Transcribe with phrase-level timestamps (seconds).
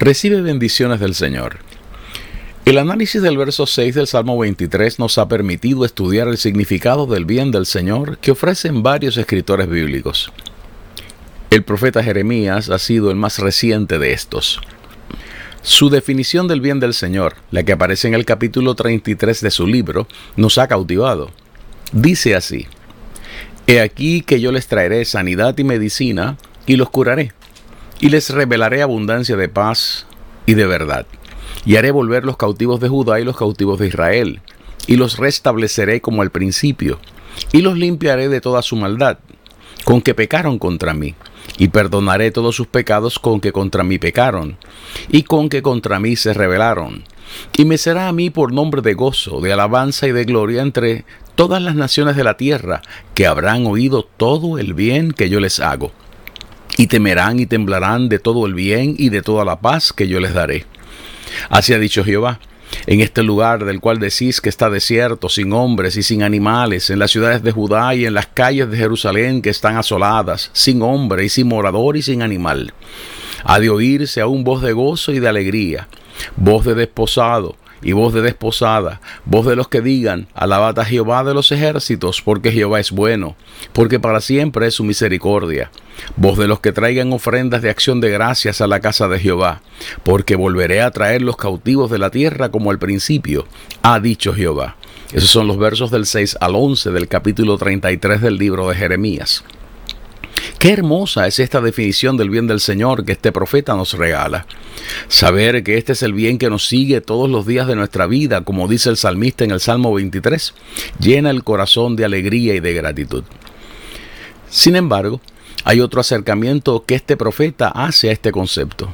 [0.00, 1.58] Recibe bendiciones del Señor.
[2.64, 7.24] El análisis del verso 6 del Salmo 23 nos ha permitido estudiar el significado del
[7.24, 10.30] bien del Señor que ofrecen varios escritores bíblicos.
[11.50, 14.60] El profeta Jeremías ha sido el más reciente de estos.
[15.62, 19.66] Su definición del bien del Señor, la que aparece en el capítulo 33 de su
[19.66, 21.32] libro, nos ha cautivado.
[21.90, 22.68] Dice así,
[23.66, 27.32] He aquí que yo les traeré sanidad y medicina y los curaré
[28.00, 30.06] y les revelaré abundancia de paz
[30.46, 31.06] y de verdad.
[31.64, 34.40] Y haré volver los cautivos de Judá y los cautivos de Israel,
[34.86, 37.00] y los restableceré como al principio,
[37.52, 39.18] y los limpiaré de toda su maldad,
[39.84, 41.14] con que pecaron contra mí,
[41.58, 44.56] y perdonaré todos sus pecados con que contra mí pecaron,
[45.08, 47.04] y con que contra mí se rebelaron.
[47.56, 51.04] Y me será a mí por nombre de gozo, de alabanza y de gloria entre
[51.34, 52.80] todas las naciones de la tierra,
[53.14, 55.92] que habrán oído todo el bien que yo les hago
[56.78, 60.20] y temerán y temblarán de todo el bien y de toda la paz que yo
[60.20, 60.64] les daré.
[61.50, 62.40] Así ha dicho Jehová.
[62.86, 67.00] En este lugar del cual decís que está desierto, sin hombres y sin animales, en
[67.00, 71.24] las ciudades de Judá y en las calles de Jerusalén que están asoladas, sin hombre
[71.24, 72.72] y sin morador y sin animal.
[73.44, 75.88] Ha de oírse aún voz de gozo y de alegría,
[76.36, 81.24] voz de desposado, y voz de desposada, voz de los que digan, alabad a Jehová
[81.24, 83.36] de los ejércitos, porque Jehová es bueno,
[83.72, 85.70] porque para siempre es su misericordia.
[86.16, 89.62] Voz de los que traigan ofrendas de acción de gracias a la casa de Jehová,
[90.04, 93.46] porque volveré a traer los cautivos de la tierra como al principio,
[93.82, 94.76] ha dicho Jehová.
[95.12, 99.42] Esos son los versos del 6 al 11 del capítulo 33 del libro de Jeremías.
[100.58, 104.44] Qué hermosa es esta definición del bien del Señor que este profeta nos regala.
[105.06, 108.40] Saber que este es el bien que nos sigue todos los días de nuestra vida,
[108.40, 110.54] como dice el salmista en el Salmo 23,
[110.98, 113.22] llena el corazón de alegría y de gratitud.
[114.50, 115.20] Sin embargo,
[115.62, 118.92] hay otro acercamiento que este profeta hace a este concepto.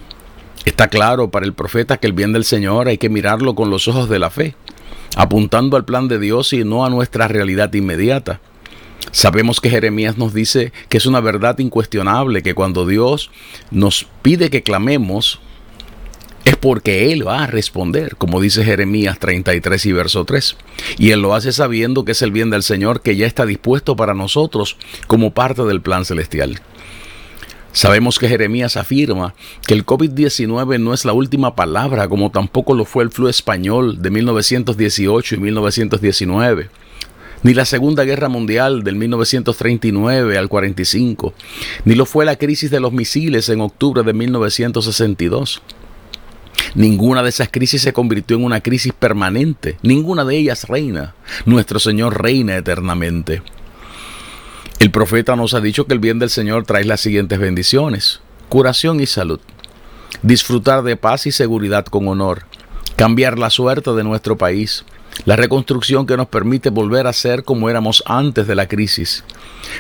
[0.67, 3.89] Está claro para el profeta que el bien del Señor hay que mirarlo con los
[3.89, 4.55] ojos de la fe,
[5.17, 8.41] apuntando al plan de Dios y no a nuestra realidad inmediata.
[9.11, 13.31] Sabemos que Jeremías nos dice que es una verdad incuestionable que cuando Dios
[13.71, 15.41] nos pide que clamemos,
[16.45, 20.57] es porque Él va a responder, como dice Jeremías 33 y verso 3.
[20.99, 23.97] Y Él lo hace sabiendo que es el bien del Señor que ya está dispuesto
[23.97, 26.61] para nosotros como parte del plan celestial.
[27.73, 29.35] Sabemos que Jeremías afirma
[29.67, 34.01] que el COVID-19 no es la última palabra, como tampoco lo fue el flu español
[34.01, 36.84] de 1918 y 1919
[37.45, 41.35] ni la Segunda Guerra Mundial del 1939 al 45,
[41.85, 45.63] ni lo fue la crisis de los misiles en octubre de 1962.
[46.75, 51.15] Ninguna de esas crisis se convirtió en una crisis permanente, ninguna de ellas reina.
[51.45, 53.43] Nuestro Señor reina eternamente.
[54.81, 59.01] El profeta nos ha dicho que el bien del Señor trae las siguientes bendiciones, curación
[59.01, 59.41] y salud,
[60.23, 62.47] disfrutar de paz y seguridad con honor,
[62.97, 64.85] cambiar la suerte de nuestro país,
[65.25, 69.25] la reconstrucción que nos permite volver a ser como éramos antes de la crisis,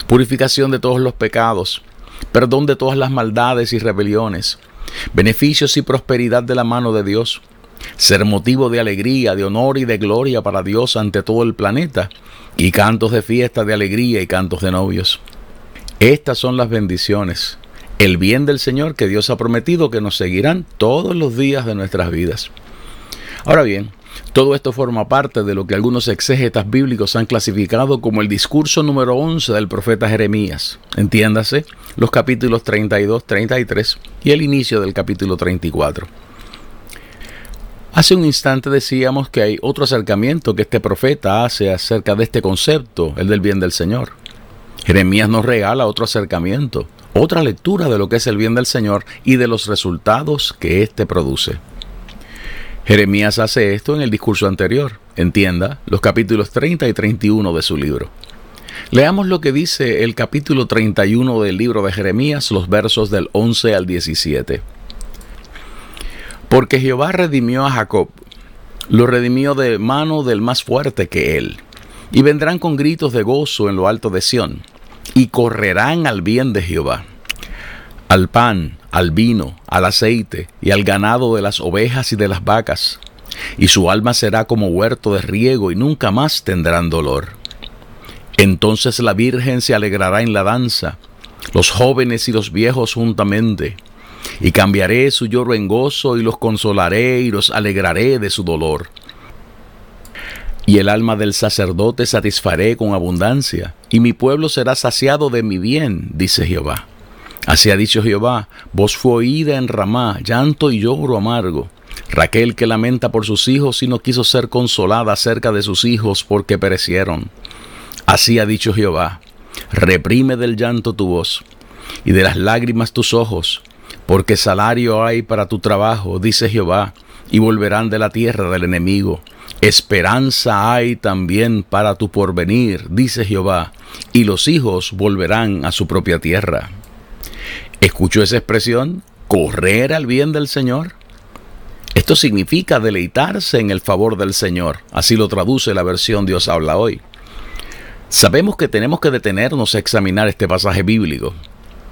[0.06, 1.82] purificación de todos los pecados,
[2.32, 4.58] perdón de todas las maldades y rebeliones,
[5.12, 7.42] beneficios y prosperidad de la mano de Dios,
[7.96, 12.08] ser motivo de alegría, de honor y de gloria para Dios ante todo el planeta,
[12.56, 15.20] y cantos de fiesta, de alegría y cantos de novios.
[16.00, 17.58] Estas son las bendiciones,
[17.98, 21.74] el bien del Señor que Dios ha prometido que nos seguirán todos los días de
[21.74, 22.50] nuestras vidas.
[23.44, 23.90] Ahora bien,
[24.34, 28.82] todo esto forma parte de lo que algunos exégetas bíblicos han clasificado como el discurso
[28.82, 30.80] número 11 del profeta Jeremías.
[30.96, 31.64] Entiéndase,
[31.94, 36.08] los capítulos 32, 33 y el inicio del capítulo 34.
[37.92, 42.42] Hace un instante decíamos que hay otro acercamiento que este profeta hace acerca de este
[42.42, 44.14] concepto, el del bien del Señor.
[44.84, 49.04] Jeremías nos regala otro acercamiento, otra lectura de lo que es el bien del Señor
[49.22, 51.60] y de los resultados que éste produce.
[52.86, 57.78] Jeremías hace esto en el discurso anterior, entienda, los capítulos 30 y 31 de su
[57.78, 58.10] libro.
[58.90, 63.74] Leamos lo que dice el capítulo 31 del libro de Jeremías, los versos del 11
[63.74, 64.60] al 17.
[66.50, 68.10] Porque Jehová redimió a Jacob,
[68.90, 71.56] lo redimió de mano del más fuerte que él,
[72.12, 74.60] y vendrán con gritos de gozo en lo alto de Sión,
[75.14, 77.04] y correrán al bien de Jehová,
[78.08, 82.44] al pan, al vino, al aceite y al ganado de las ovejas y de las
[82.44, 83.00] vacas,
[83.58, 87.30] y su alma será como huerto de riego y nunca más tendrán dolor.
[88.36, 90.96] Entonces la Virgen se alegrará en la danza,
[91.52, 93.76] los jóvenes y los viejos juntamente,
[94.38, 98.90] y cambiaré su lloro en gozo y los consolaré y los alegraré de su dolor.
[100.66, 105.58] Y el alma del sacerdote satisfaré con abundancia, y mi pueblo será saciado de mi
[105.58, 106.86] bien, dice Jehová.
[107.46, 111.68] Así ha dicho Jehová, voz fue oída en Ramá, llanto y lloro amargo.
[112.10, 116.24] Raquel que lamenta por sus hijos y no quiso ser consolada acerca de sus hijos
[116.24, 117.30] porque perecieron.
[118.06, 119.20] Así ha dicho Jehová,
[119.72, 121.44] reprime del llanto tu voz
[122.04, 123.62] y de las lágrimas tus ojos,
[124.06, 126.94] porque salario hay para tu trabajo, dice Jehová,
[127.30, 129.20] y volverán de la tierra del enemigo.
[129.60, 133.72] Esperanza hay también para tu porvenir, dice Jehová,
[134.12, 136.70] y los hijos volverán a su propia tierra.
[137.84, 139.02] ¿Escuchó esa expresión?
[139.28, 140.94] ¿Correr al bien del Señor?
[141.94, 144.78] Esto significa deleitarse en el favor del Señor.
[144.90, 147.02] Así lo traduce la versión Dios habla hoy.
[148.08, 151.34] Sabemos que tenemos que detenernos a examinar este pasaje bíblico.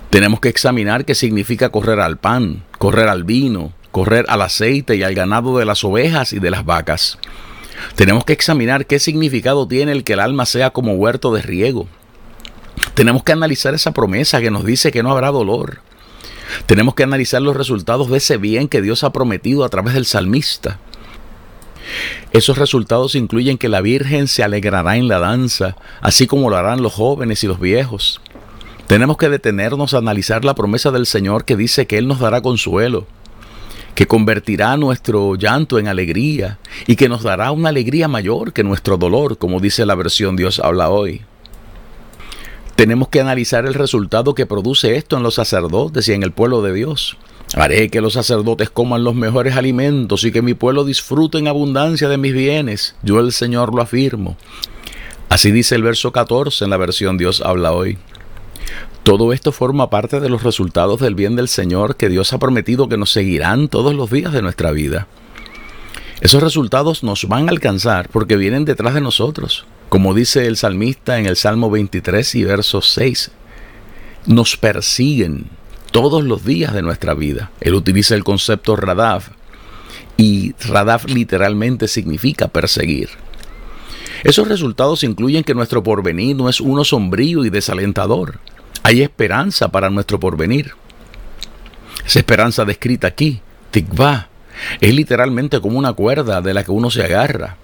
[0.09, 5.03] Tenemos que examinar qué significa correr al pan, correr al vino, correr al aceite y
[5.03, 7.19] al ganado de las ovejas y de las vacas.
[7.97, 11.87] Tenemos que examinar qué significado tiene el que el alma sea como huerto de riego,
[12.95, 15.81] tenemos que analizar esa promesa que nos dice que no habrá dolor.
[16.67, 20.05] Tenemos que analizar los resultados de ese bien que Dios ha prometido a través del
[20.05, 20.79] salmista.
[22.33, 26.83] Esos resultados incluyen que la Virgen se alegrará en la danza, así como lo harán
[26.83, 28.21] los jóvenes y los viejos.
[28.87, 32.43] Tenemos que detenernos a analizar la promesa del Señor que dice que Él nos dará
[32.43, 33.07] consuelo,
[33.95, 38.99] que convertirá nuestro llanto en alegría y que nos dará una alegría mayor que nuestro
[38.99, 41.23] dolor, como dice la versión Dios habla hoy.
[42.77, 46.63] Tenemos que analizar el resultado que produce esto en los sacerdotes y en el pueblo
[46.63, 47.17] de Dios.
[47.55, 52.09] Haré que los sacerdotes coman los mejores alimentos y que mi pueblo disfrute en abundancia
[52.09, 52.95] de mis bienes.
[53.03, 54.37] Yo el Señor lo afirmo.
[55.29, 57.99] Así dice el verso 14 en la versión Dios habla hoy.
[59.03, 62.89] Todo esto forma parte de los resultados del bien del Señor que Dios ha prometido
[62.89, 65.09] que nos seguirán todos los días de nuestra vida.
[66.21, 69.67] Esos resultados nos van a alcanzar porque vienen detrás de nosotros.
[69.93, 73.31] Como dice el salmista en el Salmo 23 y verso 6,
[74.25, 75.51] nos persiguen
[75.91, 77.51] todos los días de nuestra vida.
[77.61, 79.29] Él utiliza el concepto radaf
[80.17, 83.11] y radaf literalmente significa perseguir.
[84.25, 88.39] Esos resultados incluyen que nuestro porvenir no es uno sombrío y desalentador.
[88.85, 90.73] Hay esperanza para nuestro porvenir.
[92.07, 94.31] Esa esperanza descrita aquí, tikvah,
[94.81, 97.59] es literalmente como una cuerda de la que uno se agarra.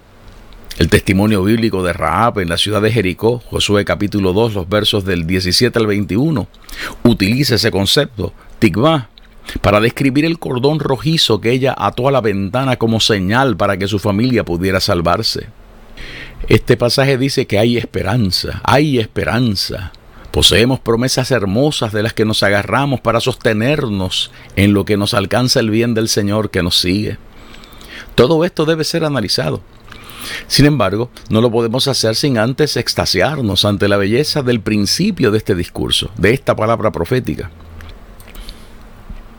[0.78, 5.04] El testimonio bíblico de Raab en la ciudad de Jericó, Josué capítulo 2, los versos
[5.04, 6.46] del 17 al 21,
[7.02, 9.08] utiliza ese concepto, tikvah,
[9.60, 13.88] para describir el cordón rojizo que ella ató a la ventana como señal para que
[13.88, 15.48] su familia pudiera salvarse.
[16.46, 19.90] Este pasaje dice que hay esperanza, hay esperanza.
[20.30, 25.58] Poseemos promesas hermosas de las que nos agarramos para sostenernos en lo que nos alcanza
[25.58, 27.18] el bien del Señor que nos sigue.
[28.14, 29.60] Todo esto debe ser analizado.
[30.46, 35.38] Sin embargo, no lo podemos hacer sin antes extasiarnos ante la belleza del principio de
[35.38, 37.50] este discurso, de esta palabra profética.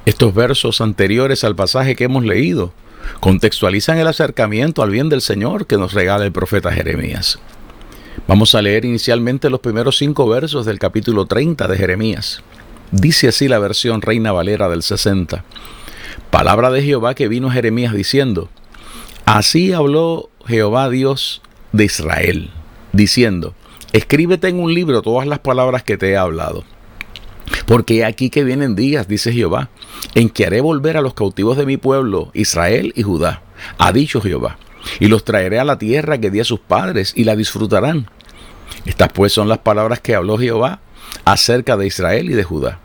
[0.06, 2.74] Estos versos anteriores al pasaje que hemos leído
[3.20, 7.40] contextualizan el acercamiento al bien del Señor que nos regala el profeta Jeremías.
[8.28, 12.42] Vamos a leer inicialmente los primeros cinco versos del capítulo 30 de Jeremías.
[12.92, 15.44] Dice así la versión Reina Valera del 60.
[16.32, 18.50] Palabra de Jehová que vino Jeremías diciendo,
[19.26, 22.50] Así habló Jehová Dios de Israel,
[22.92, 23.54] diciendo,
[23.94, 26.64] escríbete en un libro todas las palabras que te he hablado.
[27.68, 29.70] Porque aquí que vienen días, dice Jehová,
[30.16, 33.44] en que haré volver a los cautivos de mi pueblo, Israel y Judá,
[33.78, 34.58] ha dicho Jehová,
[35.00, 38.10] y los traeré a la tierra que di a sus padres, y la disfrutarán.
[38.88, 40.80] Estas pues son las palabras que habló Jehová
[41.26, 42.80] acerca de Israel y de Judá.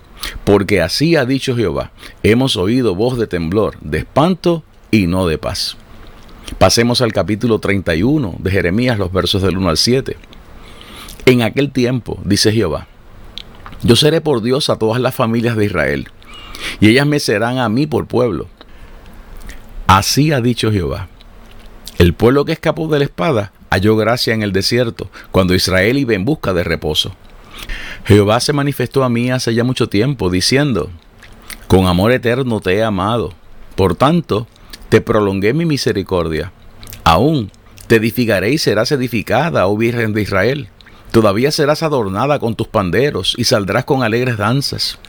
[0.44, 1.92] Porque así ha dicho Jehová,
[2.22, 5.78] hemos oído voz de temblor, de espanto y no de paz.
[6.58, 10.16] Pasemos al capítulo 31 de Jeremías, los versos del 1 al 7.
[11.26, 12.86] En aquel tiempo, dice Jehová,
[13.82, 16.08] yo seré por Dios a todas las familias de Israel,
[16.80, 18.48] y ellas me serán a mí por pueblo.
[19.86, 21.08] Así ha dicho Jehová.
[21.98, 26.14] El pueblo que escapó de la espada halló gracia en el desierto, cuando Israel iba
[26.14, 27.14] en busca de reposo.
[28.04, 30.90] Jehová se manifestó a mí hace ya mucho tiempo, diciendo,
[31.66, 33.34] Con amor eterno te he amado,
[33.74, 34.46] por tanto,
[34.94, 36.52] te prolongué mi misericordia.
[37.02, 37.50] Aún
[37.88, 40.68] te edificaré y serás edificada, oh Virgen de Israel.
[41.10, 45.00] Todavía serás adornada con tus panderos y saldrás con alegres danzas.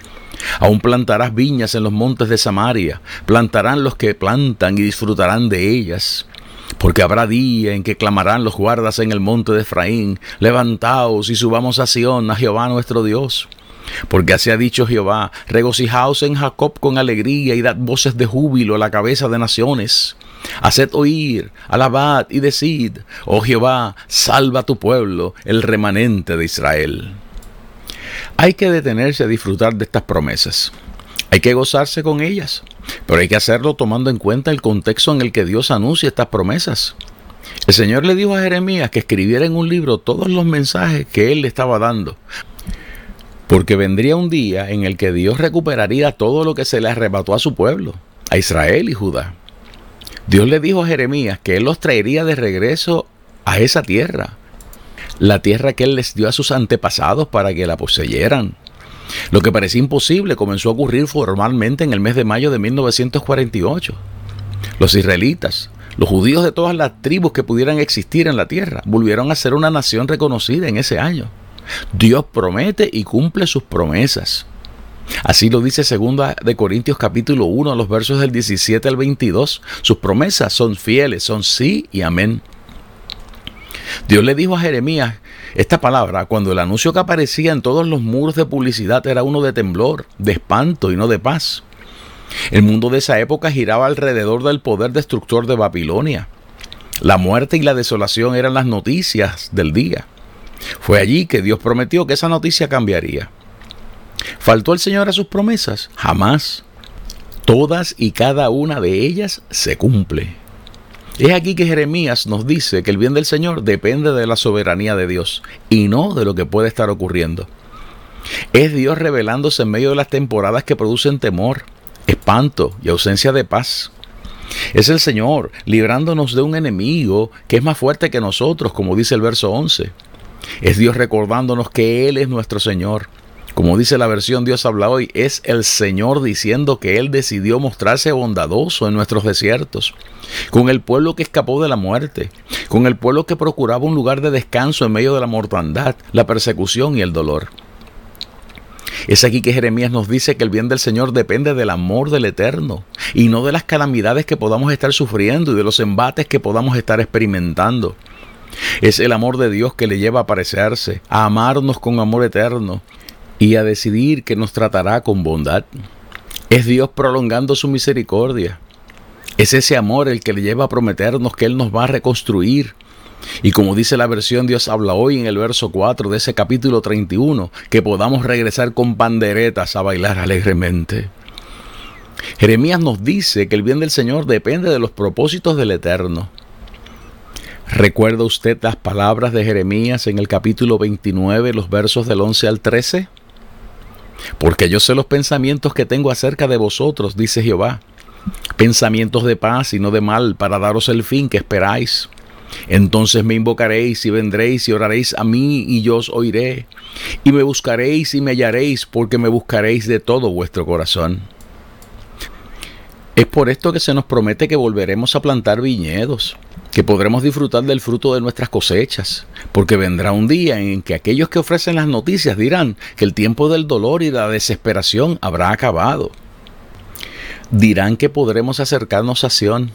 [0.59, 5.69] Aún plantarás viñas en los montes de Samaria, plantarán los que plantan y disfrutarán de
[5.69, 6.25] ellas.
[6.79, 11.35] Porque habrá día en que clamarán los guardas en el monte de Efraín, levantaos y
[11.35, 13.47] subamos a Sión, a Jehová nuestro Dios.
[14.07, 18.75] Porque así ha dicho Jehová, regocijaos en Jacob con alegría y dad voces de júbilo
[18.75, 20.15] a la cabeza de naciones.
[20.61, 27.13] Haced oír, alabad y decid, oh Jehová, salva a tu pueblo, el remanente de Israel.
[28.37, 30.71] Hay que detenerse a disfrutar de estas promesas.
[31.31, 32.63] Hay que gozarse con ellas,
[33.05, 36.27] pero hay que hacerlo tomando en cuenta el contexto en el que Dios anuncia estas
[36.27, 36.95] promesas.
[37.67, 41.31] El Señor le dijo a Jeremías que escribiera en un libro todos los mensajes que
[41.31, 42.17] él le estaba dando,
[43.47, 47.33] porque vendría un día en el que Dios recuperaría todo lo que se le arrebató
[47.33, 47.93] a su pueblo,
[48.29, 49.35] a Israel y Judá.
[50.27, 53.05] Dios le dijo a Jeremías que él los traería de regreso
[53.45, 54.37] a esa tierra,
[55.19, 58.55] la tierra que él les dio a sus antepasados para que la poseyeran.
[59.29, 63.93] Lo que parecía imposible comenzó a ocurrir formalmente en el mes de mayo de 1948.
[64.79, 69.31] Los israelitas, los judíos de todas las tribus que pudieran existir en la tierra, volvieron
[69.31, 71.29] a ser una nación reconocida en ese año.
[71.93, 74.45] Dios promete y cumple sus promesas.
[75.23, 79.61] Así lo dice 2 de Corintios capítulo 1, los versos del 17 al 22.
[79.81, 82.41] Sus promesas son fieles, son sí y amén.
[84.07, 85.15] Dios le dijo a Jeremías
[85.53, 89.41] esta palabra cuando el anuncio que aparecía en todos los muros de publicidad era uno
[89.41, 91.63] de temblor, de espanto y no de paz.
[92.51, 96.27] El mundo de esa época giraba alrededor del poder destructor de Babilonia.
[97.01, 100.07] La muerte y la desolación eran las noticias del día.
[100.79, 103.29] Fue allí que Dios prometió que esa noticia cambiaría.
[104.39, 105.89] ¿Faltó el Señor a sus promesas?
[105.95, 106.63] Jamás.
[107.45, 110.35] Todas y cada una de ellas se cumple.
[111.17, 114.95] Es aquí que Jeremías nos dice que el bien del Señor depende de la soberanía
[114.95, 117.47] de Dios y no de lo que puede estar ocurriendo.
[118.51, 121.63] Es Dios revelándose en medio de las temporadas que producen temor,
[122.07, 123.91] espanto y ausencia de paz.
[124.73, 129.15] Es el Señor librándonos de un enemigo que es más fuerte que nosotros, como dice
[129.15, 129.91] el verso 11.
[130.61, 133.07] Es Dios recordándonos que Él es nuestro Señor
[133.55, 138.11] como dice la versión Dios habla hoy, es el Señor diciendo que Él decidió mostrarse
[138.11, 139.95] bondadoso en nuestros desiertos,
[140.51, 142.29] con el pueblo que escapó de la muerte,
[142.67, 146.27] con el pueblo que procuraba un lugar de descanso en medio de la mortandad, la
[146.27, 147.47] persecución y el dolor.
[149.07, 152.25] Es aquí que Jeremías nos dice que el bien del Señor depende del amor del
[152.25, 152.83] Eterno
[153.13, 156.77] y no de las calamidades que podamos estar sufriendo y de los embates que podamos
[156.77, 157.95] estar experimentando.
[158.81, 162.81] Es el amor de Dios que le lleva a parecerse, a amarnos con amor eterno
[163.39, 165.65] y a decidir que nos tratará con bondad.
[166.49, 168.59] Es Dios prolongando su misericordia.
[169.37, 172.73] Es ese amor el que le lleva a prometernos que Él nos va a reconstruir.
[173.43, 176.81] Y como dice la versión Dios habla hoy en el verso 4 de ese capítulo
[176.81, 181.09] 31, que podamos regresar con panderetas a bailar alegremente.
[182.37, 186.29] Jeremías nos dice que el bien del Señor depende de los propósitos del Eterno.
[187.67, 192.59] ¿Recuerda usted las palabras de Jeremías en el capítulo 29, los versos del 11 al
[192.59, 193.09] 13?
[194.37, 197.81] Porque yo sé los pensamientos que tengo acerca de vosotros, dice Jehová.
[198.55, 202.09] Pensamientos de paz y no de mal, para daros el fin que esperáis.
[202.67, 206.67] Entonces me invocaréis y vendréis y oraréis a mí y yo os oiré.
[207.23, 211.21] Y me buscaréis y me hallaréis porque me buscaréis de todo vuestro corazón.
[213.15, 216.35] Es por esto que se nos promete que volveremos a plantar viñedos,
[216.71, 221.29] que podremos disfrutar del fruto de nuestras cosechas, porque vendrá un día en que aquellos
[221.29, 226.11] que ofrecen las noticias dirán que el tiempo del dolor y la desesperación habrá acabado.
[227.51, 229.71] Dirán que podremos acercarnos a Sión,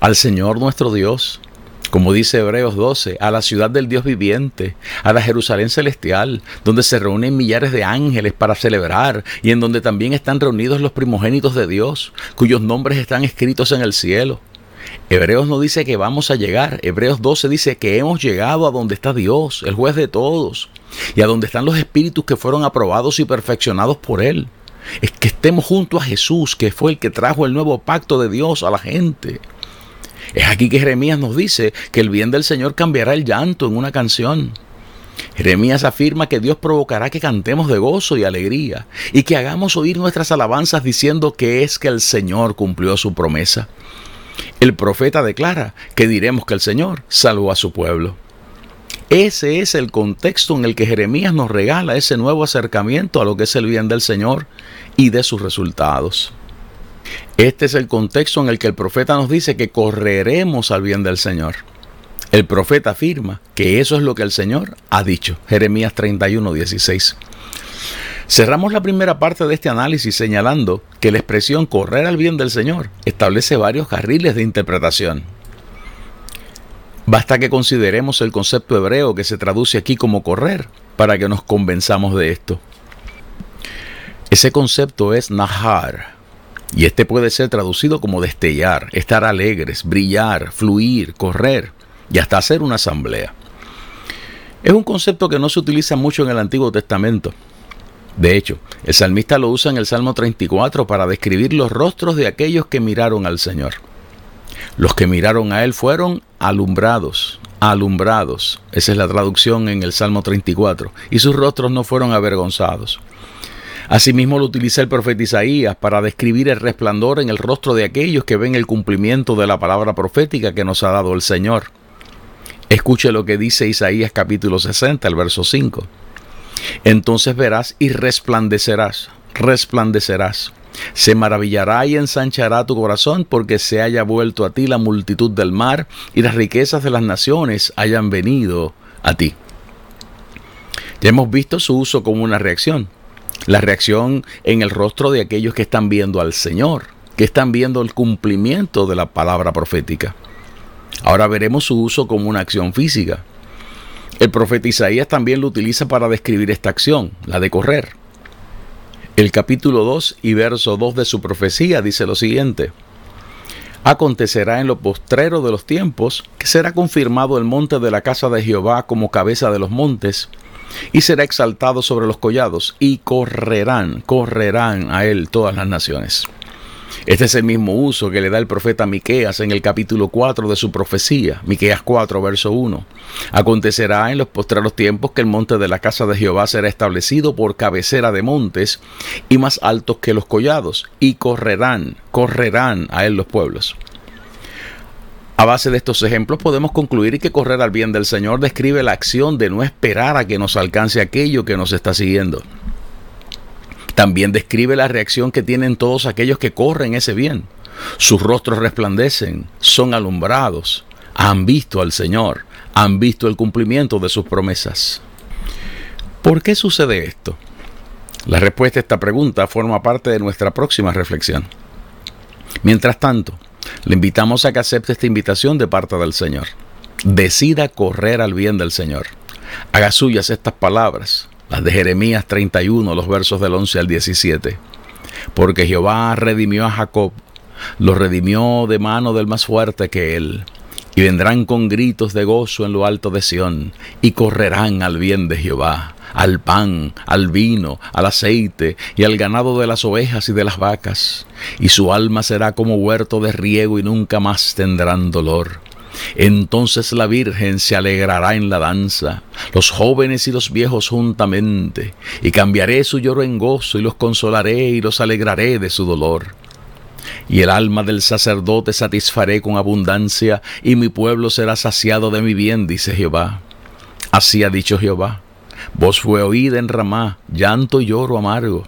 [0.00, 1.40] al Señor nuestro Dios,
[1.94, 4.74] como dice Hebreos 12, a la ciudad del Dios viviente,
[5.04, 9.80] a la Jerusalén celestial, donde se reúnen millares de ángeles para celebrar y en donde
[9.80, 14.40] también están reunidos los primogénitos de Dios, cuyos nombres están escritos en el cielo.
[15.08, 16.80] Hebreos no dice que vamos a llegar.
[16.82, 20.70] Hebreos 12 dice que hemos llegado a donde está Dios, el juez de todos,
[21.14, 24.48] y a donde están los espíritus que fueron aprobados y perfeccionados por Él.
[25.00, 28.28] Es que estemos junto a Jesús, que fue el que trajo el nuevo pacto de
[28.28, 29.40] Dios a la gente.
[30.32, 33.76] Es aquí que Jeremías nos dice que el bien del Señor cambiará el llanto en
[33.76, 34.52] una canción.
[35.36, 39.96] Jeremías afirma que Dios provocará que cantemos de gozo y alegría y que hagamos oír
[39.96, 43.68] nuestras alabanzas diciendo que es que el Señor cumplió su promesa.
[44.60, 48.16] El profeta declara que diremos que el Señor salvó a su pueblo.
[49.10, 53.36] Ese es el contexto en el que Jeremías nos regala ese nuevo acercamiento a lo
[53.36, 54.46] que es el bien del Señor
[54.96, 56.32] y de sus resultados.
[57.36, 61.02] Este es el contexto en el que el profeta nos dice que correremos al bien
[61.02, 61.56] del Señor.
[62.32, 65.36] El profeta afirma que eso es lo que el Señor ha dicho.
[65.48, 67.16] Jeremías 31, 16.
[68.26, 72.50] Cerramos la primera parte de este análisis señalando que la expresión correr al bien del
[72.50, 75.24] Señor establece varios carriles de interpretación.
[77.06, 81.42] Basta que consideremos el concepto hebreo que se traduce aquí como correr para que nos
[81.42, 82.58] convenzamos de esto.
[84.30, 86.14] Ese concepto es nahar,
[86.76, 91.72] y este puede ser traducido como destellar, estar alegres, brillar, fluir, correr
[92.10, 93.32] y hasta hacer una asamblea.
[94.62, 97.32] Es un concepto que no se utiliza mucho en el Antiguo Testamento.
[98.16, 102.26] De hecho, el salmista lo usa en el Salmo 34 para describir los rostros de
[102.26, 103.74] aquellos que miraron al Señor.
[104.76, 108.60] Los que miraron a Él fueron alumbrados, alumbrados.
[108.72, 110.92] Esa es la traducción en el Salmo 34.
[111.10, 113.00] Y sus rostros no fueron avergonzados.
[113.88, 118.24] Asimismo lo utiliza el profeta Isaías para describir el resplandor en el rostro de aquellos
[118.24, 121.64] que ven el cumplimiento de la palabra profética que nos ha dado el Señor.
[122.68, 125.86] Escuche lo que dice Isaías capítulo 60, el verso 5.
[126.84, 130.52] Entonces verás y resplandecerás, resplandecerás
[130.92, 135.52] se maravillará y ensanchará tu corazón porque se haya vuelto a ti la multitud del
[135.52, 139.34] mar y las riquezas de las naciones hayan venido a ti.
[141.00, 142.88] Ya hemos visto su uso como una reacción.
[143.46, 146.84] La reacción en el rostro de aquellos que están viendo al Señor,
[147.16, 150.14] que están viendo el cumplimiento de la palabra profética.
[151.02, 153.24] Ahora veremos su uso como una acción física.
[154.18, 157.90] El profeta Isaías también lo utiliza para describir esta acción, la de correr.
[159.16, 162.72] El capítulo 2 y verso 2 de su profecía dice lo siguiente.
[163.84, 168.30] Acontecerá en lo postrero de los tiempos que será confirmado el monte de la casa
[168.30, 170.30] de Jehová como cabeza de los montes,
[170.92, 176.26] y será exaltado sobre los collados, y correrán, correrán a él todas las naciones.
[177.06, 180.48] Este es el mismo uso que le da el profeta Miqueas en el capítulo 4
[180.48, 182.84] de su profecía, Miqueas 4, verso 1.
[183.32, 187.36] Acontecerá en los postreros tiempos que el monte de la casa de Jehová será establecido
[187.36, 188.80] por cabecera de montes
[189.28, 193.76] y más altos que los collados, y correrán, correrán a él los pueblos.
[195.36, 198.92] A base de estos ejemplos podemos concluir que correr al bien del Señor describe la
[198.92, 202.42] acción de no esperar a que nos alcance aquello que nos está siguiendo.
[203.96, 207.44] También describe la reacción que tienen todos aquellos que corren ese bien.
[207.96, 214.24] Sus rostros resplandecen, son alumbrados, han visto al Señor, han visto el cumplimiento de sus
[214.24, 215.00] promesas.
[216.22, 217.36] ¿Por qué sucede esto?
[218.26, 221.44] La respuesta a esta pregunta forma parte de nuestra próxima reflexión.
[222.62, 223.34] Mientras tanto,
[223.84, 226.46] le invitamos a que acepte esta invitación de parte del Señor.
[227.04, 229.06] Decida correr al bien del Señor.
[229.72, 234.56] Haga suyas estas palabras las de Jeremías 31, los versos del 11 al 17.
[235.34, 237.12] Porque Jehová redimió a Jacob,
[237.78, 240.44] lo redimió de mano del más fuerte que él,
[240.96, 245.28] y vendrán con gritos de gozo en lo alto de Sión, y correrán al bien
[245.28, 250.32] de Jehová, al pan, al vino, al aceite, y al ganado de las ovejas y
[250.32, 251.26] de las vacas,
[251.58, 255.60] y su alma será como huerto de riego y nunca más tendrán dolor
[256.16, 259.22] entonces la Virgen se alegrará en la danza,
[259.52, 264.70] los jóvenes y los viejos juntamente, y cambiaré su lloro en gozo y los consolaré
[264.70, 266.34] y los alegraré de su dolor.
[267.28, 272.34] Y el alma del sacerdote satisfaré con abundancia, y mi pueblo será saciado de mi
[272.34, 273.40] bien, dice Jehová.
[274.10, 275.23] Así ha dicho Jehová.
[275.74, 278.64] Voz fue oída en Ramá, llanto y lloro amargo.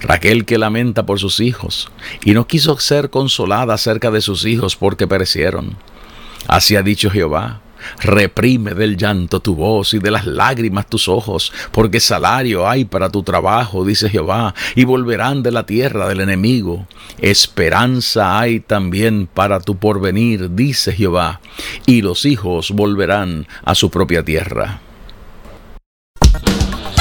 [0.00, 1.90] Raquel que lamenta por sus hijos,
[2.24, 5.76] y no quiso ser consolada acerca de sus hijos porque perecieron.
[6.46, 7.60] Así ha dicho Jehová.
[8.00, 13.08] Reprime del llanto tu voz y de las lágrimas tus ojos, porque salario hay para
[13.08, 16.86] tu trabajo, dice Jehová, y volverán de la tierra del enemigo.
[17.18, 21.40] Esperanza hay también para tu porvenir, dice Jehová,
[21.86, 24.80] y los hijos volverán a su propia tierra.